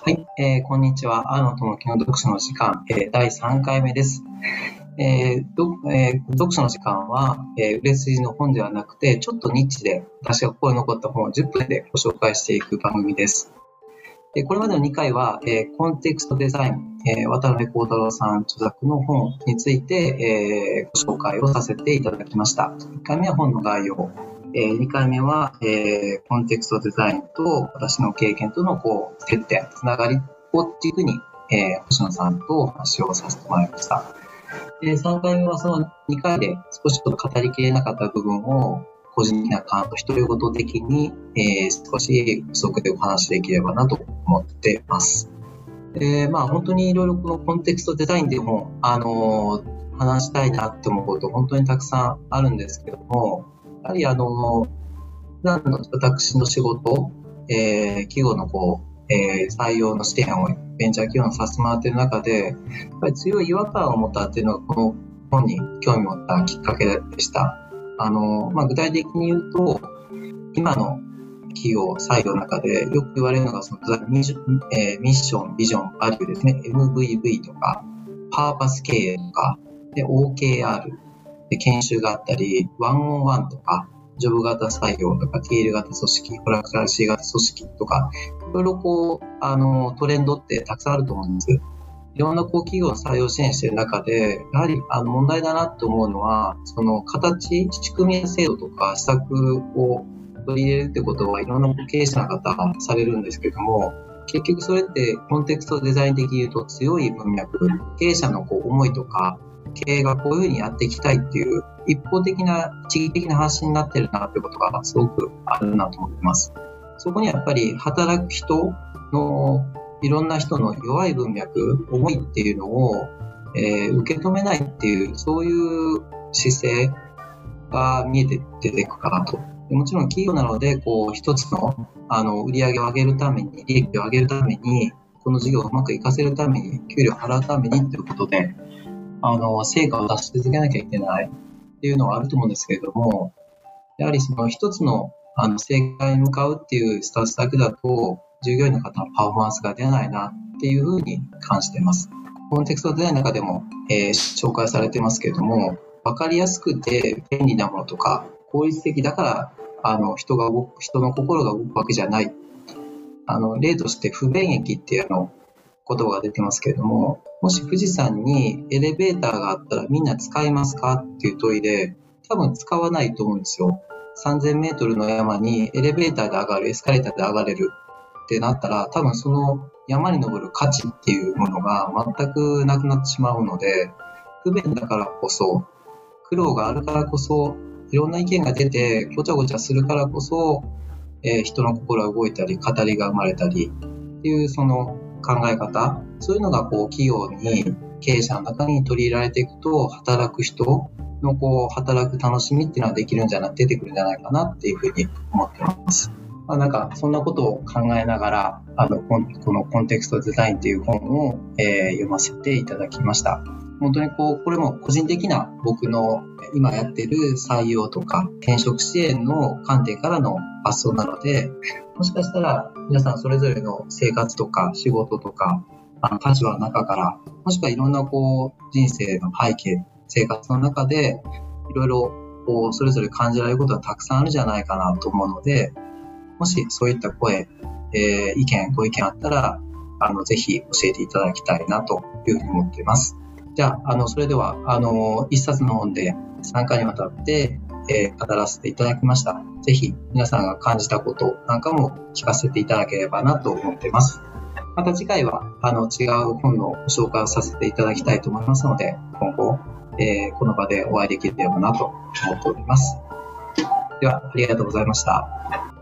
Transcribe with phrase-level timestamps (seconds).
[0.00, 1.34] はい、えー、こんにちは。
[1.34, 4.22] 青野智樹の読書の時間、えー、第3回目です。
[4.96, 13.52] えーどえー、読書の時間は、えー、売れ筋の本ではなくて、ちょっとニッチで、私が心に残った本を10分でご紹介していく番組です。
[14.34, 22.72] でこれまでの2回は、えー、コンテクストデザイン、えー、渡辺幸太郎さん著作の本について、えー、ご紹介をさせていただきました。
[22.78, 24.12] 1回目は本の概要、
[24.58, 30.18] えー、2回目は、えー、コンテクストデザインと私の経験とのこう接点、つながり
[30.52, 34.04] を軸に、えー、星野さんとお話をさせてもらいました。
[34.80, 43.96] で3回目はその2回で少しちょっと語りきれなかった部分を個人的な感と独り言的に、えー、少し不足でお話しできればなと
[44.26, 45.30] 思ってます。
[45.94, 54.68] でまあ本当にいろいろこのコンテクストデザインでも、あのー、話したいなって思うこと本当にたくさんあるんですけども、やはりあの、普
[55.44, 57.10] 段の私の仕事、
[57.48, 62.52] えー、企業のこう、えー、採用の視点をベンチャー企業にさせてもらっている中で、や
[62.96, 64.94] っぱり強い違和感を持ったっていうのが、この
[65.30, 67.70] 本に興味を持ったきっかけでした。
[67.98, 69.80] あの、まあ、具体的に言うと、
[70.54, 71.00] 今の
[71.54, 76.60] 企業採用の中でよく言われるのが、そのミッション、えー、ミッション、ビジョン、バリューですね。
[76.64, 77.84] MVV とか、
[78.30, 79.58] パーパス経営とか、
[79.94, 80.82] で、OKR、
[81.50, 88.10] で研修があったり、ワンオンワンとか、ジョブ型採用とか、ティール型組織、コラクタルシー型組織とか、
[88.50, 91.60] いろいろこう、あの、トレンドってたくさんあると思うんです。
[92.14, 100.04] いろんなこう企業を採用支援している中で、やはりあの問題だなと思うのは、その形、仕組みや制度とか施策を
[100.44, 103.92] 取り入れるってことはいろんな経営者の方がされるんですけども、
[104.28, 107.58] 結局それってコンテクストデザイン的に言うと強い文脈、
[107.98, 109.38] 経営者のこう思いとか
[109.74, 116.52] 経営がこういうふうにやっていきたいっていう一方的な一義的な発信になってるなってことがすごくあるなと思ってます。
[116.98, 118.74] そこにやっぱり働く人
[119.12, 119.64] の
[120.02, 123.08] いろんな人の弱い文脈、思いっていうのを、
[123.56, 126.92] えー、受け止めないっていう、そういう姿勢
[127.70, 129.38] が見えて出てくかなと。
[129.70, 134.92] もちろん企業なので、こう、一つの、あの、売り上げを上げるために、利益を上げるために、
[135.22, 138.54] この事業をうまくいかせるために、給料を払うためにということで、
[139.20, 141.30] あの、成果を出し続けなきゃいけない
[141.78, 143.34] っていうのはあると思うんですけれども、
[143.98, 152.08] やはりその一つの、あの、正解に向かうっていうスタンスだけだと、従業員の方のパフォーマンスが出ないなっていうふうに感じています。
[152.50, 162.32] コンテクストデザインの中でも、えー、紹介されてますけれども、分かりやすくて便利なものとか、効率的だから、あの、人が動く、人の心が動くわけじゃない。
[163.26, 165.30] あの、例として不便益っていうあの、
[165.88, 171.96] 言葉が出てますけれども、もし富士山にエレベーターがあったらみんな使いますかっていう問いで、
[172.28, 173.80] 多分使わないと思うんですよ。
[174.24, 177.70] 3000メートルの山にエレベーターで上がる、エスカレーターで上がれる
[178.24, 183.90] ってなったら、多分その山に登る価値っていうものが全くなくなってしまうので、
[184.42, 185.64] 不便だからこそ、
[186.28, 187.56] 苦労があるからこそ、
[187.90, 190.62] いろんな意見が出て、ごちゃごちゃするからこそ、
[191.22, 193.70] えー、人の心が動いたり、語りが生まれたり
[194.18, 200.90] っていうその考え方、そういうのがこう企業に、経営者の中に取り入れられていくと、働く人
[201.22, 206.12] のこう働く楽しみっていうのはできるんじゃない出てくるんじゃないかなっていうふうに思ってます。
[206.46, 209.18] まあ、なんかそんなことを考えながら、あの、こ
[209.52, 213.42] のコンテクストデザインっていう本を、えー、読ませていただきました。
[213.80, 216.22] 本当にこう、これも個人的な僕の
[216.54, 221.50] 今やってる採用とか転職支援の観点からの発想なので、
[221.96, 225.64] もしかしたら皆さんそれぞれの生活とか仕事とか、
[226.00, 231.20] あの立場の中から、もしくはいろんなこう人生の背景、生活の中で
[231.70, 232.12] いろいろ
[232.46, 235.72] こうそれぞれ感じられることがたくさんあるんじゃないかなと思うので、
[236.38, 237.48] もしそういった声、
[237.92, 239.60] えー、意見、ご意見あったら、
[240.00, 243.16] あの、ぜひ教えていただきたいなというふうに思っています。
[243.58, 246.14] じゃあ、あの、それでは、あの、一冊の本で
[246.44, 247.58] 3回にわたって、
[247.90, 249.42] えー、語らせていただきました。
[249.62, 254.20] ぜひ、皆さんが感じたことなんかも聞かせていただければなと思っています。
[254.76, 259.58] また次回は、あの、違う本のご紹介をさせていただきたいと思いますので、今後、
[259.98, 262.96] えー、この場でお会いできればなと思っております。
[264.00, 265.77] では、ありがとうございました。